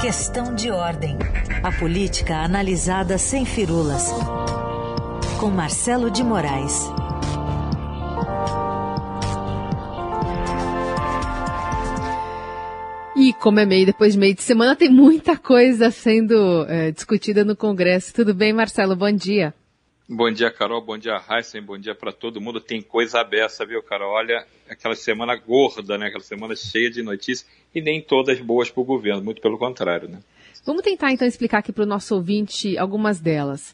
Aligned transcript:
Questão 0.00 0.54
de 0.54 0.70
ordem. 0.70 1.18
A 1.62 1.70
política 1.70 2.36
analisada 2.36 3.18
sem 3.18 3.44
firulas. 3.44 4.10
Com 5.38 5.50
Marcelo 5.50 6.10
de 6.10 6.24
Moraes. 6.24 6.90
E 13.14 13.34
como 13.34 13.60
é 13.60 13.66
meio, 13.66 13.84
depois 13.84 14.14
de 14.14 14.18
meio 14.18 14.34
de 14.34 14.42
semana, 14.42 14.74
tem 14.74 14.88
muita 14.88 15.36
coisa 15.36 15.90
sendo 15.90 16.64
é, 16.66 16.90
discutida 16.90 17.44
no 17.44 17.54
Congresso. 17.54 18.14
Tudo 18.14 18.32
bem, 18.32 18.54
Marcelo? 18.54 18.96
Bom 18.96 19.12
dia. 19.12 19.52
Bom 20.12 20.28
dia, 20.28 20.50
Carol. 20.50 20.82
Bom 20.84 20.98
dia, 20.98 21.22
Heisen. 21.30 21.62
Bom 21.62 21.78
dia 21.78 21.94
para 21.94 22.10
todo 22.10 22.40
mundo. 22.40 22.60
Tem 22.60 22.82
coisa 22.82 23.20
aberta, 23.20 23.64
viu, 23.64 23.80
Carol? 23.80 24.10
Olha, 24.10 24.44
aquela 24.68 24.96
semana 24.96 25.36
gorda, 25.36 25.96
né? 25.96 26.08
Aquela 26.08 26.24
semana 26.24 26.56
cheia 26.56 26.90
de 26.90 27.00
notícias 27.00 27.48
e 27.72 27.80
nem 27.80 28.02
todas 28.02 28.40
boas 28.40 28.68
para 28.68 28.80
o 28.80 28.84
governo, 28.84 29.22
muito 29.22 29.40
pelo 29.40 29.56
contrário, 29.56 30.08
né? 30.08 30.18
Vamos 30.66 30.82
tentar 30.82 31.12
então 31.12 31.28
explicar 31.28 31.58
aqui 31.58 31.72
para 31.72 31.84
o 31.84 31.86
nosso 31.86 32.16
ouvinte 32.16 32.76
algumas 32.76 33.20
delas. 33.20 33.72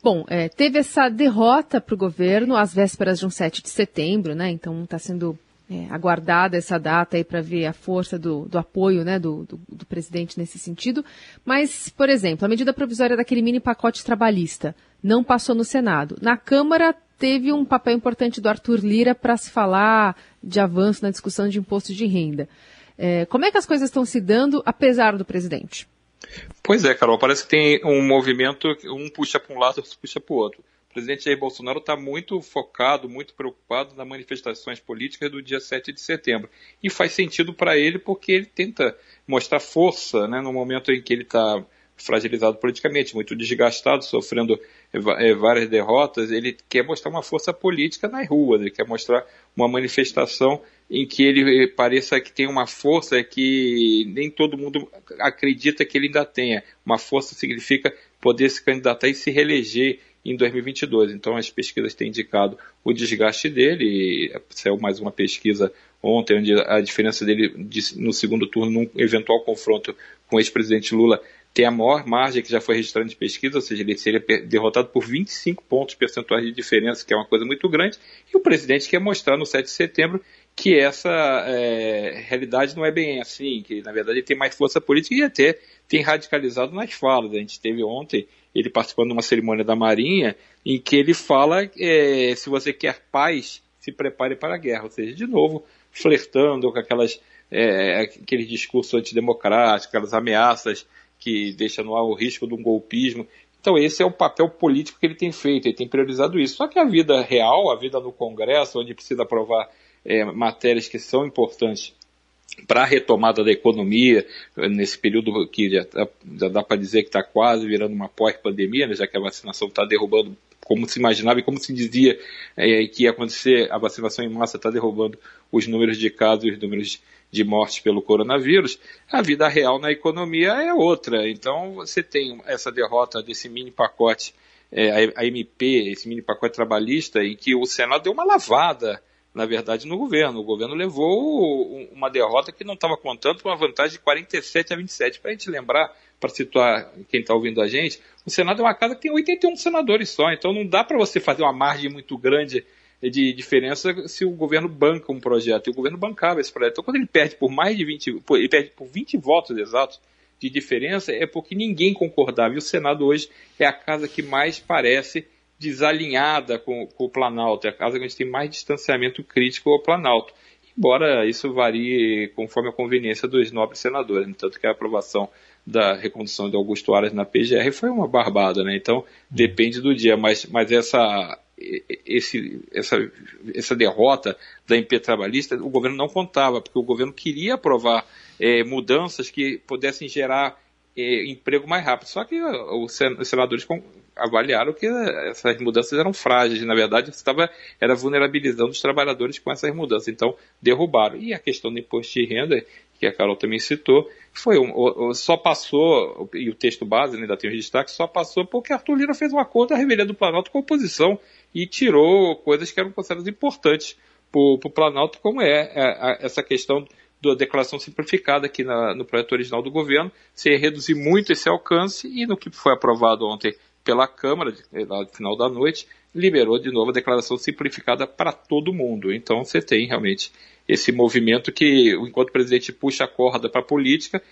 Bom, 0.00 0.24
é, 0.28 0.48
teve 0.48 0.78
essa 0.78 1.08
derrota 1.08 1.80
para 1.80 1.96
o 1.96 1.98
governo 1.98 2.54
às 2.56 2.72
vésperas 2.72 3.18
de 3.18 3.26
um 3.26 3.30
7 3.30 3.60
de 3.60 3.68
setembro, 3.68 4.36
né? 4.36 4.50
Então 4.50 4.84
está 4.84 5.00
sendo 5.00 5.36
é, 5.72 5.86
aguardada 5.90 6.56
essa 6.56 6.78
data 6.78 7.16
aí 7.16 7.24
para 7.24 7.40
ver 7.40 7.64
a 7.64 7.72
força 7.72 8.18
do, 8.18 8.46
do 8.46 8.58
apoio 8.58 9.04
né, 9.04 9.18
do, 9.18 9.44
do, 9.44 9.60
do, 9.66 9.86
presidente 9.86 10.38
nesse 10.38 10.58
sentido. 10.58 11.02
Mas, 11.44 11.88
por 11.88 12.10
exemplo, 12.10 12.44
a 12.44 12.48
medida 12.48 12.74
provisória 12.74 13.16
daquele 13.16 13.40
mini 13.40 13.58
pacote 13.58 14.04
trabalhista 14.04 14.76
não 15.02 15.24
passou 15.24 15.54
no 15.54 15.64
Senado. 15.64 16.18
Na 16.20 16.36
Câmara 16.36 16.94
teve 17.18 17.52
um 17.52 17.64
papel 17.64 17.94
importante 17.94 18.40
do 18.40 18.48
Arthur 18.48 18.80
Lira 18.80 19.14
para 19.14 19.36
se 19.38 19.50
falar 19.50 20.14
de 20.42 20.60
avanço 20.60 21.02
na 21.02 21.10
discussão 21.10 21.48
de 21.48 21.58
imposto 21.58 21.94
de 21.94 22.04
renda. 22.04 22.48
É, 22.98 23.24
como 23.26 23.46
é 23.46 23.50
que 23.50 23.58
as 23.58 23.64
coisas 23.64 23.88
estão 23.88 24.04
se 24.04 24.20
dando, 24.20 24.62
apesar 24.66 25.16
do 25.16 25.24
presidente? 25.24 25.88
Pois 26.62 26.84
é, 26.84 26.94
Carol, 26.94 27.18
parece 27.18 27.44
que 27.44 27.48
tem 27.48 27.80
um 27.84 28.06
movimento, 28.06 28.68
um 28.84 29.08
puxa 29.08 29.40
para 29.40 29.56
um 29.56 29.58
lado, 29.58 29.78
outro 29.78 29.98
puxa 29.98 30.20
para 30.20 30.34
o 30.34 30.36
outro. 30.36 30.62
O 30.92 31.00
presidente 31.00 31.24
Jair 31.24 31.38
Bolsonaro 31.38 31.78
está 31.78 31.96
muito 31.96 32.38
focado, 32.42 33.08
muito 33.08 33.32
preocupado 33.32 33.94
nas 33.94 34.06
manifestações 34.06 34.78
políticas 34.78 35.30
do 35.30 35.42
dia 35.42 35.58
7 35.58 35.90
de 35.90 35.98
setembro. 35.98 36.50
E 36.82 36.90
faz 36.90 37.12
sentido 37.12 37.54
para 37.54 37.78
ele 37.78 37.98
porque 37.98 38.30
ele 38.30 38.44
tenta 38.44 38.94
mostrar 39.26 39.58
força 39.58 40.28
né, 40.28 40.42
no 40.42 40.52
momento 40.52 40.92
em 40.92 41.00
que 41.00 41.14
ele 41.14 41.22
está 41.22 41.64
fragilizado 41.96 42.58
politicamente, 42.58 43.14
muito 43.14 43.34
desgastado, 43.34 44.04
sofrendo 44.04 44.60
é, 44.92 45.34
várias 45.34 45.66
derrotas, 45.66 46.30
ele 46.30 46.58
quer 46.68 46.84
mostrar 46.84 47.10
uma 47.10 47.22
força 47.22 47.54
política 47.54 48.06
nas 48.06 48.28
ruas, 48.28 48.60
ele 48.60 48.70
quer 48.70 48.86
mostrar 48.86 49.24
uma 49.56 49.68
manifestação 49.68 50.60
em 50.90 51.06
que 51.06 51.22
ele 51.22 51.68
pareça 51.68 52.20
que 52.20 52.30
tem 52.30 52.46
uma 52.46 52.66
força 52.66 53.22
que 53.24 54.04
nem 54.12 54.30
todo 54.30 54.58
mundo 54.58 54.86
acredita 55.20 55.86
que 55.86 55.96
ele 55.96 56.08
ainda 56.08 56.26
tenha. 56.26 56.62
Uma 56.84 56.98
força 56.98 57.34
significa 57.34 57.94
poder 58.20 58.50
se 58.50 58.62
candidatar 58.62 59.08
e 59.08 59.14
se 59.14 59.30
reeleger 59.30 59.98
em 60.24 60.36
2022. 60.36 61.12
Então 61.12 61.36
as 61.36 61.50
pesquisas 61.50 61.94
têm 61.94 62.08
indicado 62.08 62.58
o 62.84 62.92
desgaste 62.92 63.48
dele, 63.48 64.32
saiu 64.50 64.78
mais 64.78 65.00
uma 65.00 65.10
pesquisa 65.10 65.72
ontem, 66.02 66.38
onde 66.38 66.52
a 66.52 66.80
diferença 66.80 67.24
dele 67.24 67.52
no 67.96 68.12
segundo 68.12 68.46
turno, 68.46 68.70
num 68.70 68.90
eventual 68.96 69.40
confronto 69.44 69.94
com 70.26 70.36
o 70.36 70.40
ex-presidente 70.40 70.94
Lula, 70.94 71.20
tem 71.54 71.66
a 71.66 71.70
maior 71.70 72.06
margem 72.06 72.42
que 72.42 72.50
já 72.50 72.60
foi 72.60 72.76
registrada 72.76 73.06
de 73.06 73.14
pesquisa, 73.14 73.56
ou 73.56 73.60
seja, 73.60 73.82
ele 73.82 73.96
seria 73.98 74.20
derrotado 74.46 74.88
por 74.88 75.04
25 75.04 75.62
pontos 75.64 75.94
percentuais 75.94 76.44
de 76.44 76.52
diferença, 76.52 77.04
que 77.04 77.12
é 77.12 77.16
uma 77.16 77.26
coisa 77.26 77.44
muito 77.44 77.68
grande, 77.68 77.98
e 78.32 78.36
o 78.36 78.40
presidente 78.40 78.88
quer 78.88 78.98
mostrar 78.98 79.36
no 79.36 79.44
7 79.44 79.64
de 79.64 79.70
setembro 79.70 80.20
que 80.56 80.78
essa 80.78 81.10
é, 81.46 82.24
realidade 82.26 82.74
não 82.74 82.84
é 82.84 82.90
bem 82.90 83.20
assim, 83.20 83.62
que 83.62 83.82
na 83.82 83.92
verdade 83.92 84.18
ele 84.18 84.26
tem 84.26 84.36
mais 84.36 84.54
força 84.54 84.80
política 84.80 85.14
e 85.14 85.22
até 85.22 85.58
tem 85.88 86.02
radicalizado 86.02 86.74
nas 86.74 86.92
falas. 86.92 87.32
A 87.32 87.38
gente 87.38 87.60
teve 87.60 87.82
ontem 87.82 88.26
ele 88.54 88.70
participando 88.70 89.08
de 89.08 89.12
uma 89.14 89.22
cerimônia 89.22 89.64
da 89.64 89.74
Marinha 89.74 90.36
em 90.64 90.78
que 90.78 90.96
ele 90.96 91.14
fala 91.14 91.70
é, 91.78 92.34
se 92.36 92.48
você 92.48 92.72
quer 92.72 93.02
paz, 93.10 93.62
se 93.78 93.90
prepare 93.90 94.36
para 94.36 94.54
a 94.54 94.58
guerra. 94.58 94.84
Ou 94.84 94.90
seja, 94.90 95.14
de 95.14 95.26
novo, 95.26 95.64
flertando 95.90 96.70
com 96.72 96.78
aquelas, 96.78 97.20
é, 97.50 98.02
aquele 98.02 98.44
discurso 98.44 98.96
antidemocrático, 98.96 99.88
aquelas 99.88 100.14
ameaças 100.14 100.86
que 101.18 101.52
deixam 101.52 101.84
no 101.84 101.96
ar 101.96 102.02
o 102.02 102.14
risco 102.14 102.46
de 102.46 102.54
um 102.54 102.62
golpismo. 102.62 103.26
Então 103.60 103.78
esse 103.78 104.02
é 104.02 104.06
o 104.06 104.10
papel 104.10 104.48
político 104.48 104.98
que 104.98 105.06
ele 105.06 105.14
tem 105.14 105.30
feito, 105.30 105.66
ele 105.66 105.76
tem 105.76 105.88
priorizado 105.88 106.38
isso. 106.38 106.56
Só 106.56 106.66
que 106.66 106.78
a 106.78 106.84
vida 106.84 107.22
real, 107.22 107.70
a 107.70 107.78
vida 107.78 108.00
no 108.00 108.12
Congresso, 108.12 108.80
onde 108.80 108.94
precisa 108.94 109.22
aprovar 109.22 109.70
é, 110.04 110.24
matérias 110.24 110.88
que 110.88 110.98
são 110.98 111.24
importantes 111.24 111.94
para 112.66 112.82
a 112.82 112.86
retomada 112.86 113.42
da 113.42 113.50
economia, 113.50 114.26
nesse 114.56 114.98
período 114.98 115.46
que 115.48 115.70
já, 115.70 115.84
tá, 115.84 116.08
já 116.38 116.48
dá 116.48 116.62
para 116.62 116.76
dizer 116.76 117.02
que 117.02 117.08
está 117.08 117.22
quase 117.22 117.66
virando 117.66 117.94
uma 117.94 118.08
pós-pandemia, 118.08 118.86
né, 118.86 118.94
já 118.94 119.06
que 119.06 119.16
a 119.16 119.20
vacinação 119.20 119.68
está 119.68 119.84
derrubando, 119.84 120.36
como 120.60 120.88
se 120.88 120.98
imaginava 120.98 121.40
e 121.40 121.42
como 121.42 121.58
se 121.58 121.72
dizia 121.72 122.18
é, 122.56 122.86
que 122.86 123.04
ia 123.04 123.10
acontecer, 123.10 123.70
a 123.72 123.78
vacinação 123.78 124.24
em 124.24 124.28
massa 124.28 124.56
está 124.56 124.70
derrubando 124.70 125.18
os 125.50 125.66
números 125.66 125.98
de 125.98 126.08
casos 126.10 126.44
e 126.44 126.50
os 126.50 126.58
números 126.58 127.02
de 127.30 127.44
mortes 127.44 127.80
pelo 127.80 128.02
coronavírus, 128.02 128.78
a 129.10 129.22
vida 129.22 129.48
real 129.48 129.78
na 129.78 129.90
economia 129.90 130.52
é 130.52 130.72
outra. 130.72 131.28
Então 131.28 131.74
você 131.74 132.02
tem 132.02 132.40
essa 132.46 132.70
derrota 132.70 133.22
desse 133.22 133.48
mini 133.48 133.70
pacote, 133.70 134.34
é, 134.70 135.10
a 135.16 135.24
MP, 135.24 135.90
esse 135.90 136.08
mini 136.08 136.22
pacote 136.22 136.54
trabalhista, 136.54 137.24
em 137.24 137.34
que 137.34 137.54
o 137.54 137.64
Senado 137.64 138.04
deu 138.04 138.12
uma 138.12 138.24
lavada 138.24 139.02
na 139.34 139.46
verdade, 139.46 139.86
no 139.86 139.96
governo. 139.96 140.40
O 140.40 140.44
governo 140.44 140.74
levou 140.74 141.88
uma 141.92 142.10
derrota 142.10 142.52
que 142.52 142.64
não 142.64 142.74
estava 142.74 142.96
contando 142.96 143.42
com 143.42 143.48
uma 143.48 143.56
vantagem 143.56 143.92
de 143.92 143.98
47 144.00 144.72
a 144.72 144.76
27. 144.76 145.20
Para 145.20 145.30
a 145.30 145.34
gente 145.34 145.50
lembrar, 145.50 145.96
para 146.20 146.28
situar 146.28 146.92
quem 147.08 147.20
está 147.20 147.34
ouvindo 147.34 147.60
a 147.60 147.66
gente, 147.66 148.00
o 148.26 148.30
Senado 148.30 148.60
é 148.60 148.64
uma 148.64 148.74
casa 148.74 148.94
que 148.94 149.02
tem 149.02 149.12
81 149.12 149.56
senadores 149.56 150.10
só, 150.10 150.30
então 150.30 150.52
não 150.52 150.66
dá 150.66 150.84
para 150.84 150.98
você 150.98 151.18
fazer 151.18 151.42
uma 151.42 151.52
margem 151.52 151.90
muito 151.90 152.16
grande 152.16 152.64
de 153.02 153.32
diferença 153.32 154.06
se 154.06 154.24
o 154.24 154.30
governo 154.30 154.68
banca 154.68 155.10
um 155.10 155.18
projeto. 155.18 155.68
E 155.68 155.70
o 155.70 155.74
governo 155.74 155.98
bancava 155.98 156.40
esse 156.40 156.52
projeto. 156.52 156.74
Então, 156.74 156.84
quando 156.84 156.96
ele 156.96 157.06
perde 157.06 157.34
por 157.34 157.50
mais 157.50 157.76
de 157.76 157.84
20, 157.84 158.22
ele 158.32 158.48
perde 158.48 158.70
por 158.70 158.86
20 158.86 159.16
votos 159.16 159.56
exatos 159.56 160.00
de 160.38 160.50
diferença, 160.50 161.12
é 161.12 161.26
porque 161.26 161.54
ninguém 161.54 161.94
concordava. 161.94 162.54
E 162.54 162.58
o 162.58 162.62
Senado 162.62 163.06
hoje 163.06 163.28
é 163.58 163.66
a 163.66 163.72
casa 163.72 164.06
que 164.06 164.22
mais 164.22 164.58
parece 164.58 165.26
desalinhada 165.62 166.58
com, 166.58 166.86
com, 166.86 167.04
o 167.04 167.08
Planalto, 167.08 167.66
é 167.66 167.70
a 167.70 167.72
casa 167.72 167.96
que 167.96 168.04
a 168.04 168.08
gente 168.08 168.16
tem 168.16 168.28
mais 168.28 168.50
distanciamento 168.50 169.22
crítico 169.22 169.70
ao 169.70 169.80
Planalto. 169.80 170.34
Embora 170.76 171.26
isso 171.26 171.52
varie 171.52 172.28
conforme 172.34 172.70
a 172.70 172.72
conveniência 172.72 173.28
dos 173.28 173.52
nobres 173.52 173.78
senadores, 173.78 174.26
né? 174.26 174.34
tanto 174.36 174.58
que 174.58 174.66
a 174.66 174.72
aprovação 174.72 175.28
da 175.64 175.94
recondução 175.94 176.50
de 176.50 176.56
Augusto 176.56 176.94
Aras 176.94 177.12
na 177.12 177.24
PGR 177.24 177.70
foi 177.72 177.90
uma 177.90 178.08
barbada, 178.08 178.64
né? 178.64 178.74
Então 178.74 179.04
depende 179.30 179.80
do 179.80 179.94
dia, 179.94 180.16
mas, 180.16 180.46
mas 180.46 180.72
essa, 180.72 181.38
esse, 182.04 182.60
essa, 182.72 182.96
essa 183.54 183.76
derrota 183.76 184.36
da 184.66 184.76
MP 184.76 184.98
trabalhista 184.98 185.54
o 185.56 185.68
governo 185.68 185.96
não 185.96 186.08
contava, 186.08 186.60
porque 186.60 186.78
o 186.78 186.82
governo 186.82 187.12
queria 187.12 187.54
aprovar 187.54 188.04
é, 188.40 188.64
mudanças 188.64 189.30
que 189.30 189.58
pudessem 189.66 190.08
gerar 190.08 190.58
é, 190.96 191.30
emprego 191.30 191.68
mais 191.68 191.84
rápido. 191.84 192.08
Só 192.08 192.24
que 192.24 192.40
os 192.42 192.98
senadores 193.24 193.66
avaliaram 194.16 194.72
que 194.72 194.86
essas 194.86 195.60
mudanças 195.60 195.98
eram 195.98 196.12
frágeis, 196.12 196.62
na 196.62 196.74
verdade, 196.74 197.10
estava 197.10 197.48
era 197.80 197.94
vulnerabilizando 197.94 198.70
os 198.70 198.80
trabalhadores 198.80 199.38
com 199.38 199.50
essas 199.50 199.74
mudanças, 199.74 200.08
então 200.08 200.36
derrubaram. 200.60 201.16
E 201.16 201.32
a 201.32 201.38
questão 201.38 201.72
do 201.72 201.78
imposto 201.78 202.14
de 202.14 202.26
renda, 202.26 202.64
que 202.98 203.06
a 203.06 203.12
Carol 203.12 203.36
também 203.36 203.58
citou, 203.58 204.08
foi 204.32 204.58
um, 204.58 205.12
só 205.14 205.36
passou, 205.36 206.28
e 206.34 206.48
o 206.50 206.54
texto 206.54 206.84
base 206.84 207.16
né, 207.16 207.22
ainda 207.22 207.36
tem 207.36 207.50
os 207.50 207.56
destaques, 207.56 207.94
só 207.94 208.06
passou 208.06 208.46
porque 208.46 208.72
Arthur 208.72 208.96
Lira 208.96 209.14
fez 209.14 209.32
um 209.32 209.38
acordo 209.38 209.70
da 209.70 209.76
revelia 209.76 210.04
do 210.04 210.14
Planalto 210.14 210.50
com 210.50 210.58
a 210.58 210.60
oposição 210.60 211.18
e 211.54 211.66
tirou 211.66 212.36
coisas 212.36 212.70
que 212.70 212.80
eram 212.80 212.92
consideradas 212.92 213.28
importantes 213.28 213.96
para 214.30 214.40
o 214.40 214.70
Planalto, 214.70 215.18
como 215.20 215.42
é, 215.42 215.70
é 215.74 216.18
essa 216.24 216.42
questão 216.42 216.86
da 217.22 217.34
declaração 217.34 217.78
simplificada 217.78 218.46
aqui 218.46 218.64
na, 218.64 218.94
no 218.94 219.04
projeto 219.04 219.32
original 219.32 219.62
do 219.62 219.70
governo, 219.70 220.10
se 220.34 220.56
reduzir 220.56 220.94
muito 220.94 221.32
esse 221.32 221.48
alcance 221.48 222.08
e 222.08 222.26
no 222.26 222.36
que 222.36 222.50
foi 222.50 222.72
aprovado 222.72 223.26
ontem 223.26 223.54
pela 223.84 224.06
Câmara, 224.06 224.54
no 224.72 225.06
final 225.08 225.36
da 225.36 225.48
noite, 225.48 225.86
liberou 226.14 226.58
de 226.58 226.70
novo 226.70 226.90
a 226.90 226.94
declaração 226.94 227.36
simplificada 227.36 228.06
para 228.06 228.32
todo 228.32 228.72
mundo. 228.72 229.12
Então 229.12 229.44
você 229.44 229.60
tem 229.60 229.86
realmente 229.86 230.32
esse 230.68 230.92
movimento 230.92 231.50
que, 231.52 231.94
enquanto 231.94 232.28
o 232.28 232.32
presidente 232.32 232.72
puxa 232.72 233.04
a 233.04 233.08
corda 233.08 233.48
para 233.48 233.60
a 233.60 233.64
política, 233.64 234.22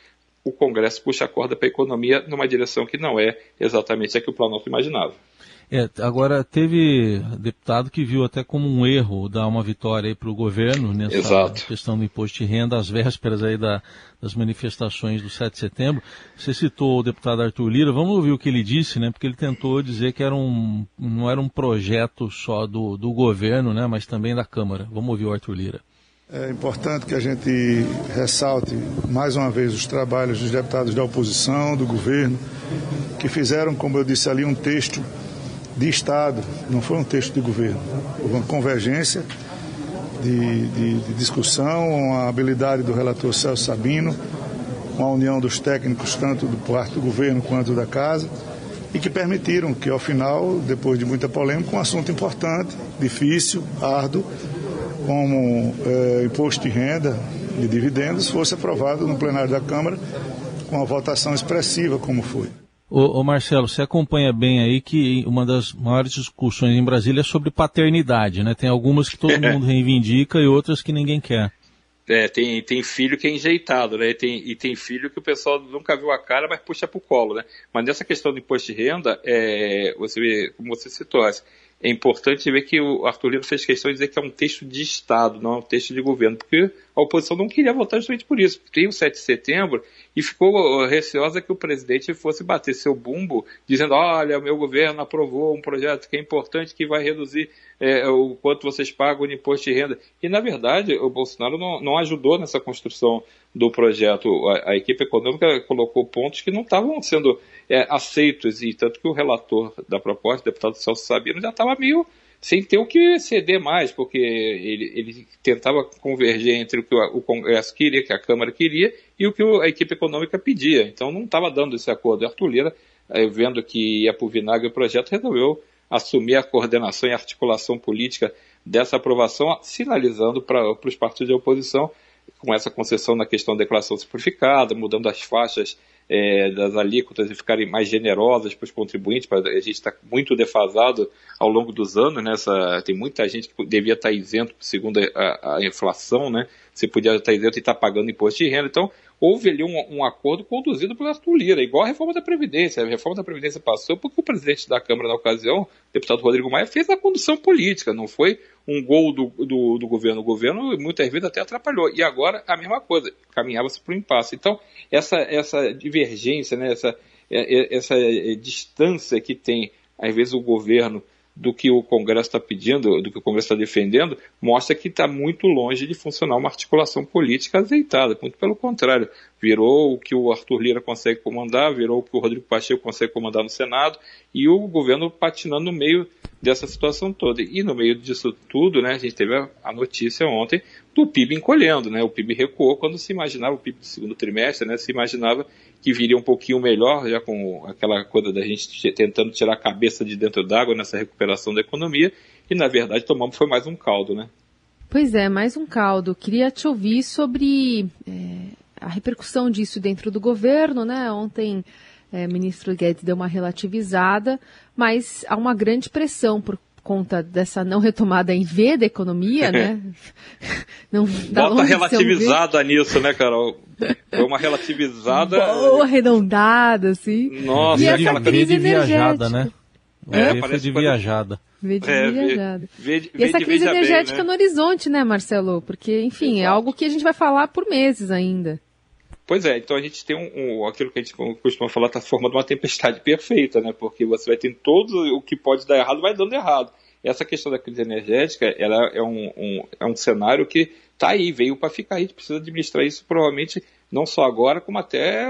o 0.44 0.52
Congresso 0.52 1.02
puxa 1.02 1.24
a 1.24 1.28
corda 1.28 1.56
para 1.56 1.66
a 1.66 1.70
economia 1.70 2.20
numa 2.26 2.48
direção 2.48 2.86
que 2.86 2.96
não 2.96 3.18
é 3.18 3.38
exatamente 3.58 4.16
a 4.16 4.20
que 4.20 4.30
o 4.30 4.32
Planalto 4.32 4.68
imaginava. 4.68 5.14
É, 5.72 5.88
agora, 6.02 6.42
teve 6.42 7.22
deputado 7.38 7.92
que 7.92 8.04
viu 8.04 8.24
até 8.24 8.42
como 8.42 8.68
um 8.68 8.84
erro 8.84 9.28
dar 9.28 9.46
uma 9.46 9.62
vitória 9.62 10.16
para 10.16 10.28
o 10.28 10.34
governo 10.34 10.92
nessa 10.92 11.16
Exato. 11.16 11.64
questão 11.64 11.96
do 11.96 12.02
imposto 12.02 12.38
de 12.38 12.44
renda, 12.44 12.76
às 12.76 12.88
vésperas 12.88 13.40
aí 13.40 13.56
da, 13.56 13.80
das 14.20 14.34
manifestações 14.34 15.22
do 15.22 15.30
7 15.30 15.52
de 15.52 15.58
setembro. 15.60 16.02
Você 16.36 16.52
citou 16.52 16.98
o 16.98 17.02
deputado 17.04 17.42
Arthur 17.42 17.68
Lira, 17.68 17.92
vamos 17.92 18.16
ouvir 18.16 18.32
o 18.32 18.38
que 18.38 18.48
ele 18.48 18.64
disse, 18.64 18.98
né? 18.98 19.12
Porque 19.12 19.28
ele 19.28 19.36
tentou 19.36 19.80
dizer 19.80 20.12
que 20.12 20.24
era 20.24 20.34
um, 20.34 20.84
não 20.98 21.30
era 21.30 21.40
um 21.40 21.48
projeto 21.48 22.28
só 22.32 22.66
do, 22.66 22.96
do 22.96 23.12
governo, 23.12 23.72
né? 23.72 23.86
Mas 23.86 24.04
também 24.06 24.34
da 24.34 24.44
Câmara. 24.44 24.88
Vamos 24.90 25.10
ouvir 25.10 25.26
o 25.26 25.32
Arthur 25.32 25.54
Lira. 25.54 25.80
É 26.32 26.50
importante 26.50 27.06
que 27.06 27.14
a 27.14 27.20
gente 27.20 27.50
ressalte 28.12 28.74
mais 29.08 29.36
uma 29.36 29.50
vez 29.50 29.72
os 29.72 29.86
trabalhos 29.86 30.40
dos 30.40 30.50
deputados 30.50 30.96
da 30.96 31.04
oposição, 31.04 31.76
do 31.76 31.86
governo, 31.86 32.36
que 33.20 33.28
fizeram, 33.28 33.72
como 33.72 33.98
eu 33.98 34.04
disse 34.04 34.28
ali, 34.28 34.44
um 34.44 34.54
texto 34.54 35.00
de 35.80 35.88
Estado, 35.88 36.42
não 36.68 36.82
foi 36.82 36.98
um 36.98 37.04
texto 37.04 37.32
de 37.32 37.40
governo. 37.40 37.80
Houve 38.20 38.34
uma 38.34 38.42
convergência 38.42 39.22
de, 40.22 40.66
de, 40.66 41.00
de 41.00 41.14
discussão, 41.14 42.12
a 42.16 42.28
habilidade 42.28 42.82
do 42.82 42.92
relator 42.92 43.32
Celso 43.32 43.64
Sabino, 43.64 44.14
uma 44.98 45.08
união 45.08 45.40
dos 45.40 45.58
técnicos, 45.58 46.14
tanto 46.16 46.44
do 46.44 46.58
parte 46.58 46.92
do 46.92 47.00
governo 47.00 47.40
quanto 47.40 47.72
da 47.72 47.86
casa, 47.86 48.28
e 48.92 48.98
que 48.98 49.08
permitiram 49.08 49.72
que, 49.72 49.88
ao 49.88 49.98
final, 49.98 50.58
depois 50.58 50.98
de 50.98 51.06
muita 51.06 51.30
polêmica, 51.30 51.74
um 51.74 51.80
assunto 51.80 52.12
importante, 52.12 52.76
difícil, 53.00 53.64
árduo, 53.80 54.22
como 55.06 55.74
é, 55.86 56.24
imposto 56.26 56.62
de 56.62 56.68
renda 56.68 57.18
de 57.58 57.66
dividendos 57.66 58.28
fosse 58.28 58.52
aprovado 58.52 59.06
no 59.06 59.16
plenário 59.16 59.50
da 59.50 59.60
Câmara 59.60 59.98
com 60.68 60.76
uma 60.76 60.84
votação 60.84 61.34
expressiva, 61.34 61.98
como 61.98 62.22
foi. 62.22 62.50
Ô, 62.90 63.20
ô, 63.20 63.22
Marcelo, 63.22 63.68
você 63.68 63.82
acompanha 63.82 64.32
bem 64.32 64.60
aí 64.60 64.80
que 64.80 65.22
uma 65.24 65.46
das 65.46 65.72
maiores 65.72 66.12
discussões 66.12 66.76
em 66.76 66.84
Brasília 66.84 67.20
é 67.20 67.24
sobre 67.24 67.48
paternidade, 67.48 68.42
né? 68.42 68.52
Tem 68.52 68.68
algumas 68.68 69.08
que 69.08 69.16
todo 69.16 69.40
mundo 69.40 69.64
reivindica 69.66 70.40
e 70.40 70.46
outras 70.46 70.82
que 70.82 70.92
ninguém 70.92 71.20
quer. 71.20 71.52
É, 72.08 72.26
tem, 72.26 72.60
tem 72.60 72.82
filho 72.82 73.16
que 73.16 73.28
é 73.28 73.30
enjeitado, 73.30 73.96
né? 73.96 74.10
E 74.10 74.14
tem, 74.14 74.38
e 74.38 74.56
tem 74.56 74.74
filho 74.74 75.08
que 75.08 75.20
o 75.20 75.22
pessoal 75.22 75.60
nunca 75.60 75.96
viu 75.96 76.10
a 76.10 76.18
cara, 76.18 76.48
mas 76.48 76.58
puxa 76.58 76.88
pro 76.88 76.98
colo, 76.98 77.34
né? 77.36 77.44
Mas 77.72 77.84
nessa 77.84 78.04
questão 78.04 78.32
do 78.32 78.40
imposto 78.40 78.72
de 78.72 78.82
renda, 78.82 79.20
é, 79.24 79.94
você, 79.96 80.52
como 80.56 80.74
você 80.74 80.90
citou, 80.90 81.24
é 81.82 81.88
importante 81.88 82.50
ver 82.50 82.62
que 82.62 82.80
o 82.80 83.06
Arthur 83.06 83.28
Lira 83.30 83.44
fez 83.44 83.64
questão 83.64 83.92
de 83.92 83.94
dizer 83.94 84.08
que 84.08 84.18
é 84.18 84.22
um 84.22 84.30
texto 84.30 84.66
de 84.66 84.82
Estado, 84.82 85.40
não 85.40 85.54
é 85.54 85.56
um 85.58 85.62
texto 85.62 85.94
de 85.94 86.02
governo, 86.02 86.36
porque 86.36 86.70
a 86.94 87.00
oposição 87.00 87.36
não 87.36 87.48
queria 87.48 87.72
votar 87.72 88.00
justamente 88.00 88.24
por 88.24 88.40
isso. 88.40 88.60
Tem 88.72 88.86
o 88.86 88.92
7 88.92 89.14
de 89.14 89.20
setembro 89.20 89.82
e 90.14 90.22
ficou 90.22 90.86
receosa 90.86 91.40
que 91.40 91.52
o 91.52 91.56
presidente 91.56 92.12
fosse 92.14 92.42
bater 92.42 92.74
seu 92.74 92.94
bumbo, 92.94 93.44
dizendo: 93.66 93.94
olha, 93.94 94.40
meu 94.40 94.56
governo 94.56 95.00
aprovou 95.00 95.54
um 95.56 95.60
projeto 95.60 96.08
que 96.08 96.16
é 96.16 96.20
importante, 96.20 96.74
que 96.74 96.86
vai 96.86 97.02
reduzir 97.02 97.50
é, 97.78 98.06
o 98.08 98.36
quanto 98.36 98.64
vocês 98.64 98.90
pagam 98.90 99.26
de 99.26 99.34
imposto 99.34 99.70
de 99.70 99.72
renda. 99.72 99.98
E, 100.22 100.28
na 100.28 100.40
verdade, 100.40 100.94
o 100.94 101.08
Bolsonaro 101.08 101.56
não, 101.56 101.80
não 101.80 101.98
ajudou 101.98 102.38
nessa 102.38 102.60
construção 102.60 103.22
do 103.54 103.70
projeto. 103.70 104.28
A, 104.48 104.72
a, 104.72 104.76
equipe 104.76 105.04
econômica 105.04 105.60
colocou 105.62 106.04
pontos 106.04 106.42
que 106.42 106.50
não 106.50 106.62
estavam 106.62 107.00
sendo 107.00 107.40
é, 107.68 107.86
aceitos, 107.88 108.62
e 108.62 108.74
tanto 108.74 109.00
que 109.00 109.08
o 109.08 109.12
relator 109.12 109.72
da 109.88 109.98
proposta, 109.98 110.42
o 110.42 110.52
deputado 110.52 110.74
Celso 110.74 111.06
Sabino, 111.06 111.40
já 111.40 111.50
estava 111.50 111.74
meio 111.78 112.06
sem 112.40 112.62
ter 112.62 112.78
o 112.78 112.86
que 112.86 113.18
ceder 113.20 113.60
mais, 113.60 113.92
porque 113.92 114.16
ele, 114.16 114.92
ele 114.94 115.28
tentava 115.42 115.84
converger 115.84 116.54
entre 116.54 116.80
o 116.80 116.82
que 116.82 116.94
o 116.94 117.20
Congresso 117.20 117.74
queria, 117.74 118.02
que 118.02 118.12
a 118.12 118.18
Câmara 118.18 118.50
queria, 118.50 118.94
e 119.18 119.26
o 119.26 119.32
que 119.32 119.42
a 119.42 119.68
equipe 119.68 119.92
econômica 119.92 120.38
pedia. 120.38 120.82
Então 120.82 121.12
não 121.12 121.24
estava 121.24 121.50
dando 121.50 121.76
esse 121.76 121.90
acordo. 121.90 122.24
E 122.24 122.26
Arthur 122.26 122.46
Lira, 122.46 122.76
eh, 123.10 123.26
vendo 123.26 123.62
que 123.62 124.04
ia 124.04 124.14
para 124.14 124.24
o 124.24 124.28
vinagre 124.28 124.68
o 124.68 124.70
projeto, 124.70 125.10
resolveu 125.10 125.62
assumir 125.90 126.36
a 126.36 126.42
coordenação 126.42 127.10
e 127.10 127.12
articulação 127.12 127.78
política 127.78 128.32
dessa 128.64 128.96
aprovação, 128.96 129.58
sinalizando 129.62 130.40
para 130.40 130.72
os 130.84 130.96
partidos 130.96 131.28
de 131.28 131.34
oposição, 131.34 131.90
com 132.38 132.54
essa 132.54 132.70
concessão 132.70 133.14
na 133.14 133.26
questão 133.26 133.54
da 133.54 133.64
declaração 133.64 133.96
simplificada, 133.96 134.74
mudando 134.74 135.08
as 135.08 135.20
faixas 135.20 135.76
é, 136.12 136.50
das 136.50 136.74
alíquotas 136.74 137.30
ficarem 137.30 137.70
mais 137.70 137.88
generosas 137.88 138.52
para 138.52 138.64
os 138.64 138.72
contribuintes. 138.72 139.30
A 139.30 139.60
gente 139.60 139.70
está 139.70 139.94
muito 140.10 140.34
defasado 140.34 141.08
ao 141.38 141.48
longo 141.48 141.70
dos 141.70 141.96
anos, 141.96 142.22
né? 142.22 142.32
Essa, 142.32 142.82
tem 142.84 142.96
muita 142.96 143.28
gente 143.28 143.48
que 143.48 143.64
devia 143.64 143.92
estar 143.92 144.10
isento 144.10 144.52
segundo 144.58 144.98
a, 145.14 145.56
a 145.56 145.64
inflação, 145.64 146.28
né? 146.28 146.48
Você 146.74 146.88
podia 146.88 147.14
estar 147.14 147.32
isento 147.32 147.58
e 147.58 147.60
estar 147.60 147.74
pagando 147.74 148.10
imposto 148.10 148.42
de 148.42 148.50
renda. 148.50 148.66
Então, 148.66 148.90
houve 149.20 149.50
ali 149.50 149.62
um, 149.62 149.98
um, 149.98 150.04
acordo 150.04 150.42
conduzido 150.42 150.96
pelo 150.96 151.10
Arthur 151.10 151.36
Lira, 151.36 151.62
igual 151.62 151.84
a 151.84 151.88
reforma 151.88 152.14
da 152.14 152.22
Previdência. 152.22 152.82
A 152.82 152.86
reforma 152.86 153.16
da 153.16 153.22
Previdência 153.22 153.60
passou 153.60 153.96
porque 153.96 154.18
o 154.18 154.24
presidente 154.24 154.66
da 154.66 154.80
Câmara, 154.80 155.08
na 155.08 155.14
ocasião, 155.14 155.62
o 155.62 155.68
deputado 155.92 156.22
Rodrigo 156.22 156.50
Maia, 156.50 156.66
fez 156.66 156.88
a 156.88 156.96
condução 156.96 157.36
política, 157.36 157.92
não 157.92 158.08
foi 158.08 158.40
um 158.66 158.82
gol 158.82 159.12
do, 159.12 159.26
do, 159.44 159.78
do 159.78 159.86
governo. 159.86 160.22
O 160.22 160.24
governo, 160.24 160.76
muitas 160.78 161.06
vezes, 161.10 161.28
até 161.28 161.40
atrapalhou. 161.40 161.90
E 161.94 162.02
agora, 162.02 162.42
a 162.46 162.56
mesma 162.56 162.80
coisa, 162.80 163.12
caminhava-se 163.34 163.78
para 163.80 163.92
o 163.92 163.96
impasse. 163.96 164.34
Então, 164.34 164.58
essa, 164.90 165.16
essa 165.18 165.70
divergência, 165.74 166.56
né, 166.56 166.72
essa, 166.72 166.96
é, 167.30 167.74
é, 167.74 167.76
essa 167.76 167.94
distância 168.40 169.20
que 169.20 169.34
tem, 169.34 169.70
às 169.98 170.14
vezes, 170.14 170.32
o 170.32 170.40
governo 170.40 171.02
do 171.40 171.54
que 171.54 171.70
o 171.70 171.82
Congresso 171.82 172.28
está 172.28 172.38
pedindo, 172.38 173.00
do 173.00 173.10
que 173.10 173.16
o 173.16 173.22
Congresso 173.22 173.46
está 173.46 173.54
defendendo, 173.54 174.14
mostra 174.42 174.76
que 174.76 174.88
está 174.88 175.08
muito 175.08 175.46
longe 175.46 175.86
de 175.86 175.94
funcionar 175.94 176.36
uma 176.36 176.50
articulação 176.50 177.02
política 177.02 177.60
azeitada. 177.60 178.16
Muito 178.20 178.36
pelo 178.36 178.54
contrário, 178.54 179.08
virou 179.40 179.94
o 179.94 179.98
que 179.98 180.14
o 180.14 180.30
Arthur 180.30 180.60
Lira 180.60 180.82
consegue 180.82 181.20
comandar, 181.20 181.74
virou 181.74 182.00
o 182.00 182.02
que 182.02 182.14
o 182.14 182.20
Rodrigo 182.20 182.42
Pacheco 182.42 182.82
consegue 182.82 183.14
comandar 183.14 183.42
no 183.42 183.48
Senado, 183.48 183.98
e 184.34 184.46
o 184.48 184.68
governo 184.68 185.10
patinando 185.10 185.64
no 185.64 185.72
meio 185.72 186.06
dessa 186.42 186.66
situação 186.66 187.10
toda. 187.10 187.40
E 187.40 187.62
no 187.62 187.74
meio 187.74 187.94
disso 187.94 188.36
tudo, 188.46 188.82
né, 188.82 188.90
a 188.90 188.98
gente 188.98 189.14
teve 189.14 189.34
a 189.64 189.72
notícia 189.72 190.26
ontem 190.26 190.60
do 190.94 191.06
PIB 191.06 191.36
encolhendo, 191.36 191.90
né? 191.90 192.02
O 192.02 192.08
PIB 192.08 192.34
recuou 192.34 192.76
quando 192.76 192.98
se 192.98 193.12
imaginava, 193.12 193.54
o 193.54 193.58
PIB 193.58 193.78
do 193.78 193.84
segundo 193.84 194.14
trimestre, 194.14 194.66
né, 194.66 194.76
se 194.76 194.90
imaginava 194.90 195.46
que 195.80 195.92
viria 195.92 196.16
um 196.16 196.22
pouquinho 196.22 196.60
melhor, 196.60 197.08
já 197.08 197.20
com 197.20 197.64
aquela 197.66 198.04
coisa 198.04 198.32
da 198.32 198.42
gente 198.42 198.92
tentando 198.92 199.30
tirar 199.30 199.54
a 199.54 199.56
cabeça 199.56 200.04
de 200.04 200.16
dentro 200.16 200.46
d'água 200.46 200.74
nessa 200.74 200.98
recuperação 200.98 201.54
da 201.54 201.60
economia, 201.60 202.12
e 202.50 202.54
na 202.54 202.68
verdade 202.68 203.04
tomamos 203.04 203.36
foi 203.36 203.46
mais 203.46 203.66
um 203.66 203.76
caldo, 203.76 204.14
né? 204.14 204.28
Pois 204.88 205.14
é, 205.14 205.28
mais 205.28 205.56
um 205.56 205.64
caldo. 205.64 206.16
Queria 206.16 206.50
te 206.50 206.66
ouvir 206.66 207.04
sobre 207.04 207.86
é, 208.06 208.48
a 208.80 208.88
repercussão 208.88 209.48
disso 209.48 209.78
dentro 209.78 210.10
do 210.10 210.18
governo, 210.18 210.84
né? 210.84 211.10
Ontem 211.12 211.64
é, 212.12 212.26
o 212.26 212.32
ministro 212.32 212.74
Guedes 212.74 213.04
deu 213.04 213.14
uma 213.14 213.28
relativizada, 213.28 214.38
mas 214.76 215.24
há 215.28 215.36
uma 215.36 215.54
grande 215.54 215.88
pressão 215.88 216.40
por 216.40 216.58
conta 216.82 217.22
dessa 217.22 217.64
não 217.64 217.78
retomada 217.78 218.34
em 218.34 218.44
V 218.44 218.76
da 218.76 218.86
economia, 218.86 219.50
né? 219.52 219.80
Não 220.90 221.04
Bota 221.04 221.62
relativizada 221.62 222.60
nisso, 222.64 222.98
né, 222.98 223.14
Carol? 223.14 223.60
Foi 224.10 224.24
uma 224.24 224.36
relativizada. 224.36 225.38
Boa, 225.38 225.84
arredondada, 225.84 226.90
assim. 226.90 227.42
Nossa, 227.42 227.82
e 227.82 227.86
essa 227.86 228.20
crise 228.20 228.58
viajada, 228.58 229.28
né? 229.28 229.50
É, 230.10 230.30
é 230.30 230.40
parece 230.40 230.64
de 230.64 230.72
viajada. 230.72 231.38
Vê 231.62 231.78
de 231.78 231.90
é, 231.90 232.10
viajada. 232.10 232.68
Vê, 232.78 233.00
vê, 233.00 233.10
e 233.14 233.24
essa 233.24 233.38
crise 233.38 233.66
energética 233.66 234.18
bem, 234.18 234.26
né? 234.26 234.26
no 234.26 234.32
horizonte, 234.32 234.88
né, 234.88 235.04
Marcelo? 235.04 235.62
Porque, 235.62 236.02
enfim, 236.02 236.40
Exato. 236.40 236.42
é 236.42 236.46
algo 236.46 236.72
que 236.72 236.84
a 236.84 236.88
gente 236.88 237.04
vai 237.04 237.12
falar 237.12 237.48
por 237.48 237.68
meses 237.68 238.10
ainda. 238.10 238.60
Pois 239.30 239.44
é, 239.44 239.58
então 239.58 239.76
a 239.76 239.80
gente 239.80 240.04
tem 240.04 240.16
um, 240.16 240.58
um 240.58 240.66
aquilo 240.66 240.90
que 240.90 240.98
a 240.98 241.02
gente 241.02 241.14
costuma 241.40 241.68
falar, 241.68 241.86
está 241.86 242.00
formando 242.00 242.32
uma 242.32 242.42
tempestade 242.42 242.98
perfeita, 242.98 243.60
né? 243.60 243.72
Porque 243.72 244.04
você 244.04 244.28
vai 244.28 244.36
ter 244.36 244.52
todo 244.56 245.16
o 245.16 245.22
que 245.22 245.36
pode 245.36 245.64
dar 245.68 245.78
errado, 245.78 246.00
vai 246.00 246.12
dando 246.12 246.34
errado. 246.34 246.72
Essa 247.04 247.24
questão 247.24 247.52
da 247.52 247.56
crise 247.56 247.80
energética, 247.80 248.46
ela 248.58 248.90
é 248.92 249.00
um, 249.00 249.32
um 249.36 249.64
é 249.78 249.86
um 249.86 249.94
cenário 249.94 250.44
que 250.44 250.72
está 250.94 251.10
aí, 251.10 251.30
veio 251.30 251.56
para 251.56 251.70
ficar. 251.70 251.94
A 251.94 252.00
gente 252.00 252.12
precisa 252.12 252.40
administrar 252.40 252.84
isso 252.84 253.04
provavelmente 253.06 253.62
não 253.88 254.04
só 254.04 254.24
agora, 254.24 254.60
como 254.60 254.80
até 254.80 255.24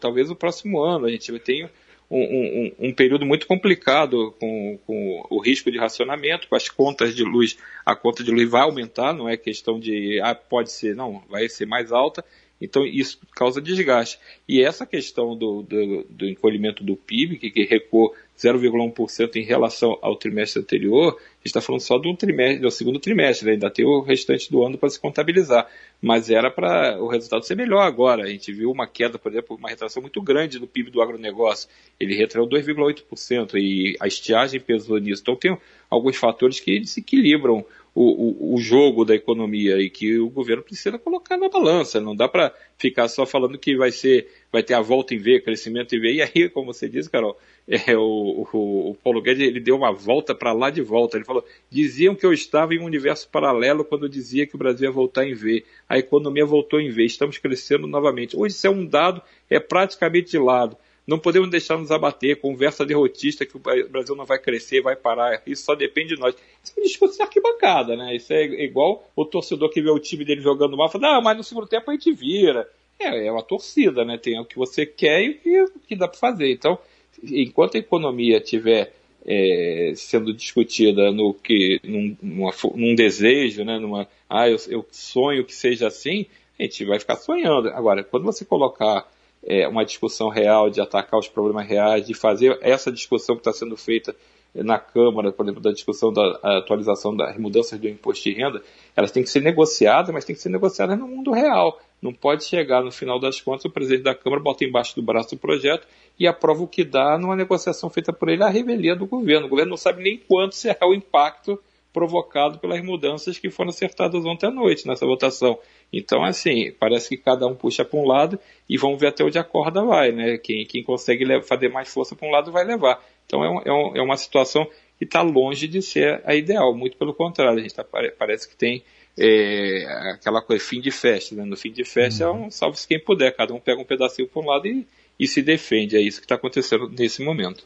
talvez 0.00 0.30
o 0.30 0.34
próximo 0.34 0.80
ano. 0.80 1.04
A 1.04 1.10
gente 1.10 1.38
ter 1.40 1.70
um, 2.10 2.22
um, 2.22 2.88
um, 2.88 2.94
período 2.94 3.26
muito 3.26 3.46
complicado 3.46 4.34
com, 4.40 4.78
com, 4.86 5.26
o 5.28 5.38
risco 5.42 5.70
de 5.70 5.78
racionamento, 5.78 6.48
com 6.48 6.56
as 6.56 6.70
contas 6.70 7.14
de 7.14 7.22
luz, 7.22 7.58
a 7.84 7.94
conta 7.94 8.24
de 8.24 8.30
luz 8.30 8.48
vai 8.50 8.62
aumentar, 8.62 9.12
não 9.12 9.28
é 9.28 9.36
questão 9.36 9.78
de, 9.78 10.20
ah, 10.22 10.34
pode 10.34 10.72
ser, 10.72 10.96
não, 10.96 11.22
vai 11.28 11.50
ser 11.50 11.66
mais 11.66 11.92
alta, 11.92 12.24
então, 12.62 12.86
isso 12.86 13.18
causa 13.34 13.60
desgaste. 13.60 14.18
E 14.48 14.62
essa 14.62 14.86
questão 14.86 15.36
do, 15.36 15.62
do, 15.62 16.06
do 16.08 16.28
encolhimento 16.28 16.84
do 16.84 16.96
PIB, 16.96 17.38
que, 17.38 17.50
que 17.50 17.64
recuou 17.64 18.14
0,1% 18.38 19.36
em 19.36 19.44
relação 19.44 19.98
ao 20.00 20.16
trimestre 20.16 20.62
anterior, 20.62 21.18
está 21.44 21.60
falando 21.60 21.80
só 21.80 21.98
do, 21.98 22.14
trimestre, 22.16 22.60
do 22.60 22.70
segundo 22.70 22.98
trimestre, 22.98 23.46
né? 23.46 23.52
ainda 23.52 23.70
tem 23.70 23.84
o 23.84 24.00
restante 24.00 24.50
do 24.50 24.64
ano 24.64 24.78
para 24.78 24.90
se 24.90 25.00
contabilizar. 25.00 25.68
Mas 26.00 26.30
era 26.30 26.50
para 26.50 27.00
o 27.00 27.08
resultado 27.08 27.44
ser 27.44 27.56
melhor 27.56 27.82
agora. 27.82 28.24
A 28.24 28.28
gente 28.28 28.52
viu 28.52 28.70
uma 28.70 28.86
queda, 28.86 29.18
por 29.18 29.30
exemplo, 29.30 29.56
uma 29.56 29.68
retração 29.68 30.00
muito 30.00 30.20
grande 30.22 30.58
do 30.58 30.66
PIB 30.66 30.90
do 30.90 31.02
agronegócio. 31.02 31.68
Ele 31.98 32.14
retraiu 32.14 32.48
2,8% 32.48 33.54
e 33.56 33.96
a 34.00 34.06
estiagem 34.06 34.60
pesou 34.60 34.98
nisso. 34.98 35.22
Então, 35.22 35.36
tem 35.36 35.56
alguns 35.90 36.16
fatores 36.16 36.58
que 36.58 36.80
desequilibram 36.80 37.64
o, 37.94 38.54
o, 38.54 38.58
jogo 38.58 39.04
da 39.04 39.14
economia 39.14 39.76
e 39.78 39.90
que 39.90 40.18
o 40.18 40.30
governo 40.30 40.62
precisa 40.62 40.98
colocar 40.98 41.36
na 41.36 41.48
balança. 41.48 42.00
Não 42.00 42.16
dá 42.16 42.26
para 42.26 42.54
ficar 42.78 43.06
só 43.06 43.26
falando 43.26 43.58
que 43.58 43.76
vai 43.76 43.92
ser, 43.92 44.28
vai 44.50 44.62
ter 44.62 44.72
a 44.72 44.80
volta 44.80 45.14
em 45.14 45.18
V, 45.18 45.40
crescimento 45.40 45.94
em 45.94 46.00
V. 46.00 46.12
E 46.14 46.22
aí, 46.22 46.48
como 46.50 46.72
você 46.72 46.88
disse, 46.88 47.10
Carol, 47.10 47.38
é, 47.68 47.94
o, 47.94 48.48
o, 48.50 48.96
Paulo 49.04 49.20
Guedes 49.20 49.46
ele 49.46 49.60
deu 49.60 49.76
uma 49.76 49.92
volta 49.92 50.34
para 50.34 50.52
lá 50.54 50.70
de 50.70 50.80
volta. 50.80 51.18
Ele 51.18 51.24
falou: 51.24 51.44
diziam 51.70 52.14
que 52.14 52.24
eu 52.24 52.32
estava 52.32 52.74
em 52.74 52.80
um 52.80 52.84
universo 52.84 53.28
paralelo 53.28 53.84
quando 53.84 54.08
dizia 54.08 54.46
que 54.46 54.54
o 54.54 54.58
Brasil 54.58 54.88
ia 54.88 54.92
voltar 54.92 55.26
em 55.26 55.34
V. 55.34 55.62
A 55.86 55.98
economia 55.98 56.46
voltou 56.46 56.80
em 56.80 56.88
V. 56.88 57.04
Estamos 57.04 57.36
crescendo 57.36 57.86
novamente. 57.86 58.36
Hoje 58.36 58.54
isso 58.54 58.66
é 58.66 58.70
um 58.70 58.86
dado, 58.86 59.20
é 59.50 59.60
praticamente 59.60 60.30
de 60.30 60.38
lado 60.38 60.78
não 61.06 61.18
podemos 61.18 61.50
deixar 61.50 61.76
nos 61.76 61.90
abater, 61.90 62.40
conversa 62.40 62.86
derrotista 62.86 63.44
que 63.44 63.56
o 63.56 63.60
Brasil 63.60 64.14
não 64.14 64.24
vai 64.24 64.38
crescer, 64.38 64.82
vai 64.82 64.94
parar, 64.94 65.42
isso 65.46 65.64
só 65.64 65.74
depende 65.74 66.14
de 66.14 66.20
nós. 66.20 66.34
Isso 66.62 66.72
é 66.76 66.80
um 66.80 66.84
discurso 66.84 67.16
de 67.16 67.22
arquibancada, 67.22 67.96
né? 67.96 68.14
Isso 68.14 68.32
é 68.32 68.44
igual 68.62 69.10
o 69.16 69.24
torcedor 69.24 69.70
que 69.70 69.82
vê 69.82 69.90
o 69.90 69.98
time 69.98 70.24
dele 70.24 70.40
jogando 70.40 70.76
mal, 70.76 70.88
fala, 70.88 71.14
não, 71.14 71.22
mas 71.22 71.36
no 71.36 71.44
segundo 71.44 71.66
tempo 71.66 71.90
a 71.90 71.94
gente 71.94 72.12
vira. 72.12 72.68
É, 72.98 73.26
é 73.26 73.32
uma 73.32 73.42
torcida, 73.42 74.04
né? 74.04 74.16
Tem 74.16 74.38
o 74.38 74.44
que 74.44 74.56
você 74.56 74.86
quer 74.86 75.22
e 75.22 75.30
o 75.30 75.38
que, 75.40 75.62
o 75.62 75.80
que 75.88 75.96
dá 75.96 76.06
para 76.06 76.18
fazer. 76.18 76.52
Então, 76.52 76.78
enquanto 77.24 77.76
a 77.76 77.80
economia 77.80 78.40
tiver 78.40 78.94
é, 79.24 79.92
sendo 79.96 80.32
discutida 80.32 81.10
no 81.12 81.34
que 81.34 81.80
num, 81.84 82.16
numa, 82.22 82.52
num 82.74 82.94
desejo, 82.94 83.64
né, 83.64 83.78
numa, 83.78 84.08
ah, 84.28 84.48
eu, 84.48 84.56
eu, 84.68 84.86
sonho 84.90 85.44
que 85.44 85.54
seja 85.54 85.86
assim, 85.86 86.26
a 86.58 86.62
gente 86.62 86.84
vai 86.84 86.98
ficar 86.98 87.16
sonhando. 87.16 87.68
Agora, 87.68 88.02
quando 88.02 88.24
você 88.24 88.44
colocar 88.44 89.08
é, 89.44 89.66
uma 89.66 89.84
discussão 89.84 90.28
real, 90.28 90.70
de 90.70 90.80
atacar 90.80 91.18
os 91.18 91.28
problemas 91.28 91.66
reais, 91.66 92.06
de 92.06 92.14
fazer 92.14 92.58
essa 92.62 92.90
discussão 92.92 93.34
que 93.36 93.40
está 93.40 93.52
sendo 93.52 93.76
feita 93.76 94.14
na 94.54 94.78
Câmara, 94.78 95.32
por 95.32 95.44
exemplo, 95.44 95.62
da 95.62 95.72
discussão 95.72 96.12
da 96.12 96.38
atualização 96.58 97.16
das 97.16 97.36
mudanças 97.38 97.78
do 97.78 97.88
imposto 97.88 98.28
de 98.28 98.34
renda, 98.34 98.62
elas 98.94 99.10
têm 99.10 99.22
que 99.22 99.30
ser 99.30 99.40
negociadas, 99.40 100.12
mas 100.12 100.24
têm 100.24 100.36
que 100.36 100.42
ser 100.42 100.50
negociadas 100.50 100.98
no 100.98 101.08
mundo 101.08 101.32
real. 101.32 101.80
Não 102.02 102.12
pode 102.12 102.44
chegar 102.44 102.82
no 102.82 102.92
final 102.92 103.18
das 103.18 103.40
contas, 103.40 103.64
o 103.64 103.70
presidente 103.70 104.02
da 104.02 104.14
Câmara 104.14 104.42
bota 104.42 104.64
embaixo 104.64 104.94
do 104.94 105.02
braço 105.02 105.34
o 105.34 105.38
projeto 105.38 105.86
e 106.18 106.26
aprova 106.26 106.62
o 106.62 106.68
que 106.68 106.84
dá 106.84 107.16
numa 107.16 107.34
negociação 107.34 107.88
feita 107.88 108.12
por 108.12 108.28
ele 108.28 108.42
à 108.42 108.48
revelia 108.48 108.94
do 108.94 109.06
governo. 109.06 109.46
O 109.46 109.48
governo 109.48 109.70
não 109.70 109.76
sabe 109.76 110.02
nem 110.02 110.18
quanto 110.18 110.54
será 110.54 110.86
o 110.86 110.94
impacto 110.94 111.58
provocado 111.92 112.58
pelas 112.58 112.82
mudanças 112.82 113.38
que 113.38 113.50
foram 113.50 113.70
acertadas 113.70 114.24
ontem 114.24 114.46
à 114.46 114.50
noite 114.50 114.86
nessa 114.86 115.06
votação. 115.06 115.58
Então, 115.92 116.24
assim, 116.24 116.72
parece 116.72 117.10
que 117.10 117.16
cada 117.18 117.46
um 117.46 117.54
puxa 117.54 117.84
para 117.84 118.00
um 118.00 118.06
lado 118.06 118.38
e 118.68 118.78
vamos 118.78 118.98
ver 118.98 119.08
até 119.08 119.22
onde 119.22 119.38
a 119.38 119.44
corda 119.44 119.84
vai, 119.84 120.10
né? 120.10 120.38
Quem, 120.38 120.64
quem 120.64 120.82
consegue 120.82 121.24
fazer 121.42 121.68
mais 121.68 121.92
força 121.92 122.16
para 122.16 122.26
um 122.26 122.30
lado 122.30 122.50
vai 122.50 122.64
levar. 122.64 123.04
Então, 123.26 123.44
é, 123.44 123.50
um, 123.50 123.60
é, 123.60 123.72
um, 123.72 123.96
é 123.96 124.02
uma 124.02 124.16
situação 124.16 124.66
que 124.98 125.04
está 125.04 125.20
longe 125.20 125.68
de 125.68 125.82
ser 125.82 126.22
a 126.24 126.34
ideal, 126.34 126.74
muito 126.74 126.96
pelo 126.96 127.12
contrário, 127.12 127.58
a 127.58 127.62
gente 127.62 127.74
tá, 127.74 127.84
parece 128.18 128.48
que 128.48 128.56
tem 128.56 128.82
é, 129.18 129.84
aquela 130.14 130.40
coisa, 130.40 130.64
fim 130.64 130.80
de 130.80 130.90
festa. 130.90 131.34
Né? 131.34 131.44
No 131.44 131.56
fim 131.56 131.72
de 131.72 131.84
festa 131.84 132.30
uhum. 132.30 132.44
é 132.44 132.46
um 132.46 132.50
salve-se 132.50 132.88
quem 132.88 132.98
puder, 132.98 133.34
cada 133.36 133.52
um 133.52 133.60
pega 133.60 133.80
um 133.80 133.84
pedacinho 133.84 134.28
para 134.28 134.42
um 134.42 134.46
lado 134.46 134.66
e, 134.66 134.86
e 135.18 135.26
se 135.26 135.42
defende. 135.42 135.96
É 135.96 136.00
isso 136.00 136.20
que 136.20 136.24
está 136.24 136.36
acontecendo 136.36 136.88
nesse 136.88 137.22
momento. 137.22 137.64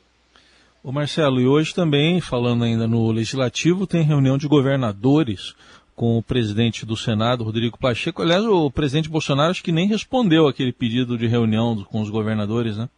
O 0.83 0.93
Marcelo, 0.93 1.41
e 1.41 1.47
hoje 1.47 1.75
também, 1.75 2.21
falando 2.21 2.65
ainda 2.65 2.87
no 2.87 3.11
Legislativo, 3.11 3.87
tem 3.87 4.03
reunião 4.03 4.39
de 4.39 4.47
governadores 4.47 5.55
com 5.97 6.19
o 6.19 6.23
presidente 6.23 6.87
do 6.87 6.97
Senado, 6.97 7.43
Rodrigo 7.43 7.79
Pacheco. 7.79 8.23
Aliás, 8.23 8.45
o 8.45 8.71
presidente 8.71 9.09
Bolsonaro 9.09 9.51
acho 9.51 9.65
que 9.65 9.73
nem 9.73 9.89
respondeu 9.89 10.47
aquele 10.47 10.73
pedido 10.73 11.19
de 11.19 11.27
reunião 11.27 11.83
com 11.91 12.01
os 12.01 12.11
governadores, 12.11 12.77
né? 12.77 12.89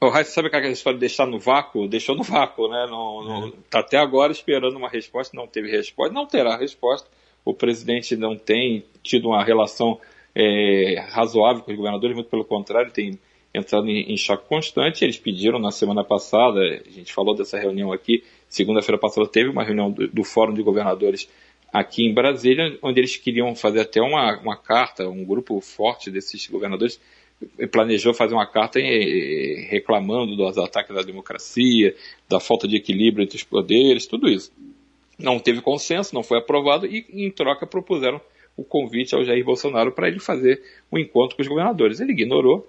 O 0.00 0.08
Raíssa 0.08 0.32
sabe 0.32 0.48
aquela 0.48 0.68
história 0.68 0.96
de 0.96 1.00
deixar 1.00 1.26
no 1.26 1.38
vácuo? 1.38 1.86
Deixou 1.86 2.16
no 2.16 2.22
vácuo, 2.24 2.68
né? 2.68 2.86
Não, 2.88 3.24
não, 3.24 3.50
tá 3.68 3.80
até 3.80 3.98
agora 3.98 4.32
esperando 4.32 4.76
uma 4.76 4.88
resposta, 4.88 5.36
não 5.36 5.46
teve 5.46 5.70
resposta, 5.70 6.14
não 6.14 6.26
terá 6.26 6.56
resposta 6.56 7.08
o 7.48 7.54
presidente 7.54 8.14
não 8.14 8.36
tem 8.36 8.84
tido 9.02 9.28
uma 9.28 9.42
relação 9.42 9.98
é, 10.34 11.00
razoável 11.08 11.62
com 11.62 11.70
os 11.70 11.76
governadores, 11.76 12.14
muito 12.14 12.28
pelo 12.28 12.44
contrário, 12.44 12.92
tem 12.92 13.18
entrado 13.54 13.88
em, 13.88 14.12
em, 14.12 14.16
choque 14.18 14.46
constante. 14.46 15.02
Eles 15.02 15.16
pediram 15.16 15.58
na 15.58 15.70
semana 15.70 16.04
passada, 16.04 16.60
a 16.60 16.90
gente 16.90 17.12
falou 17.12 17.34
dessa 17.34 17.58
reunião 17.58 17.90
aqui, 17.90 18.22
segunda-feira 18.50 18.98
passada 18.98 19.26
teve 19.26 19.48
uma 19.48 19.64
reunião 19.64 19.90
do, 19.90 20.06
do, 20.08 20.24
Fórum 20.24 20.52
de 20.52 20.62
Governadores 20.62 21.26
aqui 21.72 22.06
em 22.06 22.14
Brasília, 22.14 22.78
onde 22.82 23.00
eles 23.00 23.16
queriam 23.16 23.54
fazer 23.54 23.80
até 23.80 24.00
uma, 24.00 24.38
uma 24.40 24.56
carta, 24.56 25.08
um 25.08 25.24
grupo 25.24 25.60
forte 25.60 26.10
desses 26.10 26.46
governadores 26.46 27.00
planejou 27.70 28.12
fazer 28.12 28.34
uma 28.34 28.46
carta 28.46 28.80
reclamando 28.80 30.36
dos 30.36 30.58
ataques 30.58 30.96
à 30.96 31.02
democracia, 31.02 31.94
da 32.28 32.40
falta 32.40 32.66
de 32.66 32.76
equilíbrio 32.76 33.24
entre 33.24 33.36
os 33.36 33.44
poderes, 33.44 34.06
tudo 34.06 34.28
isso. 34.28 34.52
Não 35.18 35.38
teve 35.38 35.60
consenso, 35.60 36.14
não 36.14 36.22
foi 36.22 36.38
aprovado 36.38 36.86
e, 36.86 37.06
em 37.10 37.30
troca, 37.30 37.66
propuseram 37.66 38.20
o 38.56 38.64
convite 38.64 39.14
ao 39.14 39.24
Jair 39.24 39.44
Bolsonaro 39.44 39.92
para 39.92 40.08
ele 40.08 40.18
fazer 40.18 40.60
um 40.90 40.98
encontro 40.98 41.36
com 41.36 41.42
os 41.42 41.48
governadores. 41.48 42.00
Ele 42.00 42.12
ignorou, 42.12 42.68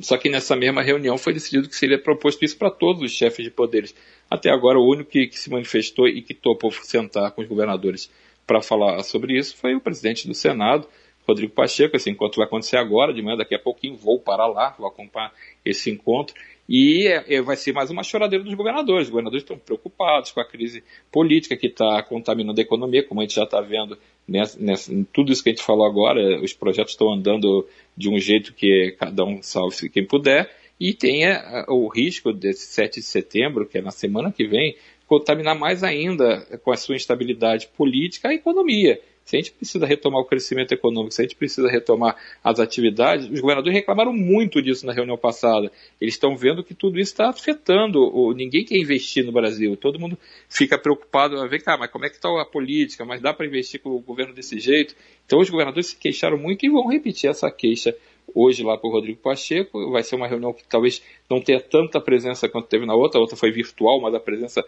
só 0.00 0.16
que 0.16 0.28
nessa 0.28 0.56
mesma 0.56 0.82
reunião 0.82 1.16
foi 1.16 1.32
decidido 1.32 1.68
que 1.68 1.76
seria 1.76 1.98
proposto 1.98 2.44
isso 2.44 2.58
para 2.58 2.70
todos 2.70 3.02
os 3.02 3.12
chefes 3.12 3.44
de 3.44 3.50
poderes. 3.50 3.94
Até 4.30 4.50
agora, 4.50 4.78
o 4.78 4.88
único 4.88 5.10
que, 5.10 5.26
que 5.28 5.38
se 5.38 5.50
manifestou 5.50 6.08
e 6.08 6.22
que 6.22 6.34
topou 6.34 6.72
sentar 6.72 7.30
com 7.30 7.42
os 7.42 7.48
governadores 7.48 8.10
para 8.46 8.60
falar 8.60 9.02
sobre 9.02 9.38
isso 9.38 9.56
foi 9.56 9.74
o 9.74 9.80
presidente 9.80 10.26
do 10.26 10.34
Senado, 10.34 10.88
Rodrigo 11.26 11.52
Pacheco. 11.52 11.96
Esse 11.96 12.10
encontro 12.10 12.38
vai 12.38 12.46
acontecer 12.46 12.76
agora, 12.76 13.12
de 13.12 13.22
manhã, 13.22 13.36
daqui 13.36 13.54
a 13.54 13.58
pouquinho, 13.58 13.96
vou 13.96 14.20
para 14.20 14.46
lá, 14.46 14.74
vou 14.78 14.88
acompanhar 14.88 15.32
esse 15.64 15.90
encontro. 15.90 16.34
E 16.68 17.06
é, 17.06 17.36
é, 17.36 17.40
vai 17.40 17.56
ser 17.56 17.72
mais 17.72 17.90
uma 17.90 18.02
choradeira 18.02 18.44
dos 18.44 18.54
governadores. 18.54 19.04
Os 19.04 19.10
governadores 19.10 19.42
estão 19.42 19.56
preocupados 19.56 20.32
com 20.32 20.40
a 20.40 20.44
crise 20.44 20.82
política 21.12 21.56
que 21.56 21.68
está 21.68 22.02
contaminando 22.02 22.60
a 22.60 22.62
economia, 22.62 23.04
como 23.04 23.20
a 23.20 23.24
gente 23.24 23.36
já 23.36 23.44
está 23.44 23.60
vendo 23.60 23.96
nessa, 24.26 24.58
nessa, 24.60 24.92
tudo 25.12 25.32
isso 25.32 25.42
que 25.42 25.50
a 25.50 25.52
gente 25.52 25.64
falou 25.64 25.86
agora. 25.86 26.40
Os 26.42 26.52
projetos 26.52 26.92
estão 26.92 27.12
andando 27.12 27.66
de 27.96 28.08
um 28.08 28.18
jeito 28.18 28.52
que 28.52 28.94
cada 28.98 29.24
um 29.24 29.42
salve 29.42 29.88
quem 29.88 30.06
puder. 30.06 30.50
E 30.78 30.92
tem 30.92 31.22
o 31.68 31.88
risco 31.88 32.32
desse 32.32 32.66
7 32.66 33.00
de 33.00 33.06
setembro, 33.06 33.66
que 33.66 33.78
é 33.78 33.80
na 33.80 33.90
semana 33.90 34.30
que 34.30 34.46
vem, 34.46 34.76
contaminar 35.06 35.58
mais 35.58 35.82
ainda 35.82 36.40
com 36.62 36.70
a 36.70 36.76
sua 36.76 36.96
instabilidade 36.96 37.68
política 37.68 38.28
a 38.28 38.34
economia. 38.34 39.00
Se 39.26 39.36
a 39.36 39.40
gente 39.40 39.50
precisa 39.50 39.84
retomar 39.84 40.20
o 40.20 40.24
crescimento 40.24 40.70
econômico, 40.70 41.12
se 41.12 41.20
a 41.20 41.24
gente 41.24 41.34
precisa 41.34 41.68
retomar 41.68 42.16
as 42.44 42.60
atividades, 42.60 43.28
os 43.28 43.40
governadores 43.40 43.76
reclamaram 43.76 44.12
muito 44.12 44.62
disso 44.62 44.86
na 44.86 44.92
reunião 44.92 45.18
passada. 45.18 45.68
Eles 46.00 46.14
estão 46.14 46.36
vendo 46.36 46.62
que 46.62 46.74
tudo 46.74 46.96
isso 46.96 47.10
está 47.10 47.28
afetando. 47.28 47.98
O, 47.98 48.32
ninguém 48.32 48.64
quer 48.64 48.76
investir 48.76 49.24
no 49.24 49.32
Brasil. 49.32 49.76
Todo 49.76 49.98
mundo 49.98 50.16
fica 50.48 50.78
preocupado. 50.78 51.36
Vem 51.48 51.60
cá, 51.60 51.76
mas 51.76 51.90
como 51.90 52.06
é 52.06 52.08
que 52.08 52.14
está 52.14 52.28
a 52.40 52.44
política? 52.44 53.04
Mas 53.04 53.20
dá 53.20 53.34
para 53.34 53.46
investir 53.46 53.80
com 53.80 53.90
o 53.90 54.00
governo 54.00 54.32
desse 54.32 54.60
jeito? 54.60 54.94
Então 55.26 55.40
os 55.40 55.50
governadores 55.50 55.88
se 55.88 55.96
queixaram 55.96 56.38
muito 56.38 56.64
e 56.64 56.70
vão 56.70 56.86
repetir 56.86 57.28
essa 57.28 57.50
queixa 57.50 57.96
hoje 58.34 58.62
lá 58.62 58.76
com 58.78 58.88
o 58.88 58.90
Rodrigo 58.90 59.20
Pacheco. 59.20 59.90
Vai 59.90 60.02
ser 60.02 60.16
uma 60.16 60.28
reunião 60.28 60.52
que 60.52 60.64
talvez 60.64 61.02
não 61.28 61.40
tenha 61.40 61.60
tanta 61.60 62.00
presença 62.00 62.48
quanto 62.48 62.68
teve 62.68 62.86
na 62.86 62.94
outra. 62.94 63.18
A 63.18 63.20
outra 63.20 63.36
foi 63.36 63.50
virtual, 63.50 64.00
mas 64.00 64.14
a 64.14 64.20
presença 64.20 64.64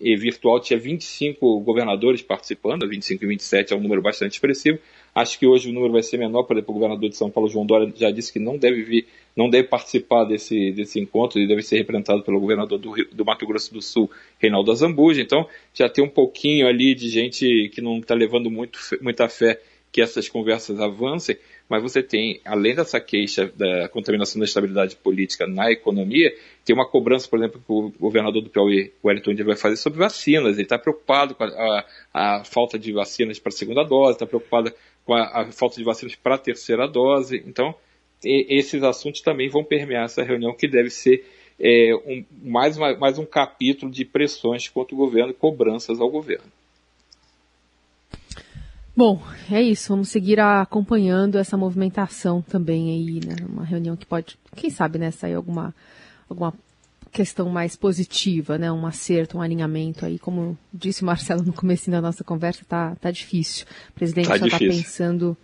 virtual 0.00 0.60
tinha 0.60 0.78
25 0.78 1.60
governadores 1.60 2.22
participando, 2.22 2.88
25 2.88 3.24
e 3.24 3.28
27 3.28 3.72
é 3.72 3.76
um 3.76 3.80
número 3.80 4.02
bastante 4.02 4.32
expressivo. 4.32 4.78
Acho 5.14 5.38
que 5.38 5.46
hoje 5.46 5.70
o 5.70 5.72
número 5.72 5.94
vai 5.94 6.02
ser 6.02 6.18
menor, 6.18 6.42
por 6.42 6.54
exemplo, 6.54 6.72
o 6.72 6.74
governador 6.74 7.08
de 7.08 7.16
São 7.16 7.30
Paulo, 7.30 7.48
João 7.48 7.64
Dória, 7.64 7.90
já 7.96 8.10
disse 8.10 8.30
que 8.30 8.38
não 8.38 8.58
deve 8.58 8.82
vir, 8.82 9.06
não 9.34 9.48
deve 9.48 9.66
participar 9.66 10.24
desse, 10.24 10.72
desse 10.72 11.00
encontro 11.00 11.40
e 11.40 11.48
deve 11.48 11.62
ser 11.62 11.78
representado 11.78 12.22
pelo 12.22 12.38
governador 12.38 12.78
do, 12.78 12.92
do 13.10 13.24
Mato 13.24 13.46
Grosso 13.46 13.72
do 13.72 13.80
Sul, 13.80 14.10
Reinaldo 14.38 14.70
Azambuja. 14.70 15.22
Então, 15.22 15.48
já 15.72 15.88
tem 15.88 16.04
um 16.04 16.08
pouquinho 16.08 16.68
ali 16.68 16.94
de 16.94 17.08
gente 17.08 17.70
que 17.70 17.80
não 17.80 17.98
está 17.98 18.14
levando 18.14 18.50
muito, 18.50 18.78
muita 19.00 19.26
fé 19.26 19.58
que 19.90 20.02
essas 20.02 20.28
conversas 20.28 20.78
avancem, 20.78 21.38
mas 21.68 21.82
você 21.82 22.02
tem, 22.02 22.40
além 22.44 22.74
dessa 22.74 23.00
queixa 23.00 23.50
da 23.56 23.88
contaminação 23.88 24.38
da 24.38 24.44
estabilidade 24.44 24.96
política 24.96 25.46
na 25.46 25.70
economia, 25.70 26.32
tem 26.64 26.74
uma 26.74 26.88
cobrança, 26.88 27.28
por 27.28 27.38
exemplo, 27.38 27.60
que 27.60 27.72
o 27.72 27.92
governador 27.98 28.40
do 28.42 28.50
Piauí, 28.50 28.92
Wellington 29.04 29.34
vai 29.44 29.56
fazer 29.56 29.76
sobre 29.76 29.98
vacinas. 29.98 30.54
Ele 30.54 30.62
está 30.62 30.78
preocupado 30.78 31.34
com 31.34 31.42
a, 31.42 31.48
a, 31.48 32.36
a, 32.40 32.44
falta 32.44 32.78
de 32.78 32.92
vacinas 32.92 33.38
para 33.38 33.50
a 33.50 33.56
segunda 33.56 33.82
dose, 33.82 34.12
está 34.12 34.26
preocupado 34.26 34.72
com 35.04 35.14
a, 35.14 35.42
a, 35.42 35.52
falta 35.52 35.76
de 35.76 35.84
vacinas 35.84 36.14
para 36.14 36.36
a 36.36 36.38
terceira 36.38 36.86
dose. 36.86 37.42
Então, 37.44 37.74
e, 38.24 38.46
esses 38.48 38.82
assuntos 38.84 39.20
também 39.20 39.48
vão 39.48 39.64
permear 39.64 40.04
essa 40.04 40.22
reunião, 40.22 40.54
que 40.54 40.68
deve 40.68 40.90
ser 40.90 41.24
é, 41.58 41.94
um, 42.06 42.24
mais, 42.42 42.76
uma, 42.76 42.96
mais 42.96 43.18
um 43.18 43.26
capítulo 43.26 43.90
de 43.90 44.04
pressões 44.04 44.68
contra 44.68 44.94
o 44.94 44.98
governo, 44.98 45.34
cobranças 45.34 46.00
ao 46.00 46.08
governo. 46.08 46.52
Bom, 48.96 49.22
é 49.52 49.60
isso. 49.60 49.90
Vamos 49.90 50.08
seguir 50.08 50.40
acompanhando 50.40 51.36
essa 51.36 51.54
movimentação 51.54 52.40
também 52.40 52.90
aí, 52.90 53.20
né? 53.26 53.36
Uma 53.46 53.62
reunião 53.62 53.94
que 53.94 54.06
pode, 54.06 54.38
quem 54.54 54.70
sabe, 54.70 54.98
né, 54.98 55.10
sair 55.10 55.34
alguma, 55.34 55.74
alguma 56.30 56.54
questão 57.12 57.50
mais 57.50 57.76
positiva, 57.76 58.56
né? 58.56 58.72
Um 58.72 58.86
acerto, 58.86 59.36
um 59.36 59.42
alinhamento 59.42 60.06
aí, 60.06 60.18
como 60.18 60.56
disse 60.72 61.02
o 61.02 61.06
Marcelo 61.06 61.42
no 61.42 61.52
começo 61.52 61.90
da 61.90 62.00
nossa 62.00 62.24
conversa, 62.24 62.64
tá, 62.66 62.96
tá 62.96 63.10
difícil. 63.10 63.66
O 63.90 63.92
presidente 63.92 64.28
tá 64.28 64.38
só 64.38 64.46
está 64.46 64.58
pensando 64.58 65.36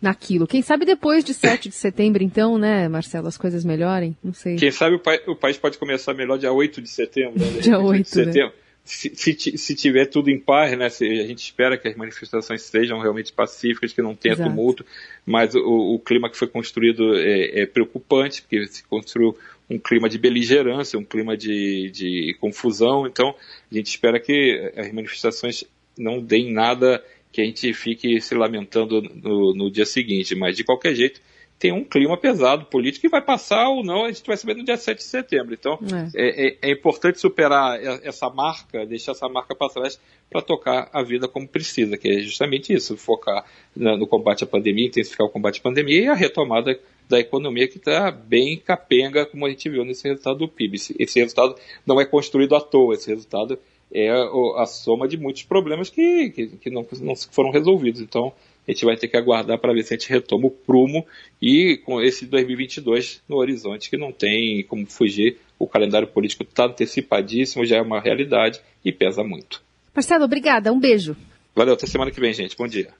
naquilo. 0.00 0.46
Quem 0.46 0.60
sabe 0.60 0.84
depois 0.84 1.24
de 1.24 1.32
7 1.32 1.70
de 1.70 1.74
setembro, 1.74 2.22
então, 2.22 2.58
né, 2.58 2.86
Marcelo, 2.86 3.28
as 3.28 3.38
coisas 3.38 3.64
melhorem? 3.64 4.14
Não 4.22 4.34
sei. 4.34 4.56
Quem 4.56 4.70
sabe 4.70 4.96
o, 4.96 5.30
o 5.32 5.36
país 5.36 5.56
pode 5.56 5.78
começar 5.78 6.12
melhor 6.12 6.38
dia 6.38 6.52
8 6.52 6.82
de 6.82 6.88
setembro. 6.88 7.38
Né? 7.38 7.60
dia 7.60 7.78
8 7.78 8.02
de 8.02 8.10
setembro. 8.10 8.52
Se, 8.84 9.14
se, 9.14 9.58
se, 9.58 9.74
tiver 9.74 10.06
tudo 10.06 10.30
em 10.30 10.38
paz, 10.38 10.76
né, 10.76 10.88
se, 10.88 11.04
a 11.04 11.26
gente 11.26 11.38
espera 11.38 11.78
que 11.78 11.86
as 11.86 11.94
manifestações 11.94 12.62
sejam 12.62 12.98
realmente 12.98 13.32
pacíficas, 13.32 13.92
que 13.92 14.02
não 14.02 14.16
tenha 14.16 14.34
Exato. 14.34 14.50
tumulto, 14.50 14.84
mas 15.24 15.54
o, 15.54 15.94
o, 15.94 15.98
clima 15.98 16.28
que 16.28 16.36
foi 16.36 16.48
construído 16.48 17.16
é, 17.16 17.60
é, 17.60 17.66
preocupante, 17.66 18.42
porque 18.42 18.66
se 18.66 18.82
construiu 18.84 19.36
um 19.68 19.78
clima 19.78 20.08
de 20.08 20.18
beligerância, 20.18 20.98
um 20.98 21.04
clima 21.04 21.36
de, 21.36 21.90
de 21.90 22.36
confusão, 22.40 23.06
então 23.06 23.34
a 23.70 23.74
gente 23.74 23.86
espera 23.86 24.18
que 24.18 24.72
as 24.76 24.92
manifestações 24.92 25.62
não 25.96 26.20
deem 26.20 26.52
nada 26.52 27.04
que 27.32 27.40
a 27.40 27.44
gente 27.44 27.72
fique 27.72 28.20
se 28.20 28.34
lamentando 28.34 29.00
no, 29.02 29.54
no 29.54 29.70
dia 29.70 29.86
seguinte, 29.86 30.34
mas 30.34 30.56
de 30.56 30.64
qualquer 30.64 30.94
jeito 30.94 31.20
tem 31.60 31.72
um 31.72 31.84
clima 31.84 32.16
pesado 32.16 32.64
político 32.64 33.02
que 33.02 33.08
vai 33.10 33.20
passar 33.20 33.68
ou 33.68 33.84
não, 33.84 34.06
a 34.06 34.10
gente 34.10 34.26
vai 34.26 34.34
saber 34.34 34.56
no 34.56 34.64
dia 34.64 34.78
7 34.78 34.96
de 34.96 35.04
setembro. 35.04 35.52
Então, 35.52 35.78
é, 36.14 36.48
é, 36.48 36.58
é 36.62 36.72
importante 36.72 37.20
superar 37.20 37.78
essa 38.02 38.30
marca, 38.30 38.86
deixar 38.86 39.12
essa 39.12 39.28
marca 39.28 39.54
para 39.54 39.68
trás 39.68 40.00
para 40.30 40.40
tocar 40.40 40.88
a 40.90 41.02
vida 41.02 41.28
como 41.28 41.46
precisa, 41.46 41.98
que 41.98 42.08
é 42.08 42.20
justamente 42.20 42.72
isso, 42.72 42.96
focar 42.96 43.44
no 43.76 44.06
combate 44.06 44.42
à 44.42 44.46
pandemia, 44.46 44.86
intensificar 44.86 45.26
o 45.26 45.30
combate 45.30 45.60
à 45.60 45.62
pandemia 45.62 46.00
e 46.00 46.08
a 46.08 46.14
retomada 46.14 46.80
da 47.06 47.20
economia 47.20 47.68
que 47.68 47.76
está 47.76 48.10
bem 48.10 48.56
capenga, 48.56 49.26
como 49.26 49.44
a 49.44 49.50
gente 49.50 49.68
viu 49.68 49.84
nesse 49.84 50.08
resultado 50.08 50.38
do 50.38 50.48
PIB. 50.48 50.76
Esse, 50.98 51.20
resultado 51.20 51.56
não 51.84 52.00
é 52.00 52.06
construído 52.06 52.56
à 52.56 52.60
toa, 52.62 52.94
esse 52.94 53.10
resultado 53.10 53.58
é 53.92 54.08
a, 54.08 54.62
a 54.62 54.66
soma 54.66 55.06
de 55.06 55.18
muitos 55.18 55.42
problemas 55.42 55.90
que, 55.90 56.30
que, 56.30 56.46
que 56.46 56.70
não, 56.70 56.86
não 57.02 57.14
foram 57.16 57.50
resolvidos. 57.50 58.00
Então, 58.00 58.32
a 58.70 58.72
gente 58.72 58.84
vai 58.84 58.96
ter 58.96 59.08
que 59.08 59.16
aguardar 59.16 59.58
para 59.58 59.72
ver 59.72 59.82
se 59.82 59.94
a 59.94 59.96
gente 59.96 60.08
retoma 60.08 60.46
o 60.46 60.50
prumo 60.50 61.04
e 61.42 61.76
com 61.84 62.00
esse 62.00 62.24
2022 62.24 63.20
no 63.28 63.36
horizonte 63.36 63.90
que 63.90 63.96
não 63.96 64.12
tem 64.12 64.62
como 64.64 64.86
fugir, 64.86 65.38
o 65.58 65.66
calendário 65.66 66.06
político 66.06 66.44
está 66.44 66.66
antecipadíssimo, 66.66 67.66
já 67.66 67.78
é 67.78 67.82
uma 67.82 68.00
realidade 68.00 68.60
e 68.84 68.92
pesa 68.92 69.24
muito. 69.24 69.60
Marcelo, 69.94 70.24
obrigada, 70.24 70.72
um 70.72 70.78
beijo. 70.78 71.16
Valeu, 71.54 71.74
até 71.74 71.86
semana 71.86 72.12
que 72.12 72.20
vem, 72.20 72.32
gente. 72.32 72.56
Bom 72.56 72.68
dia. 72.68 72.90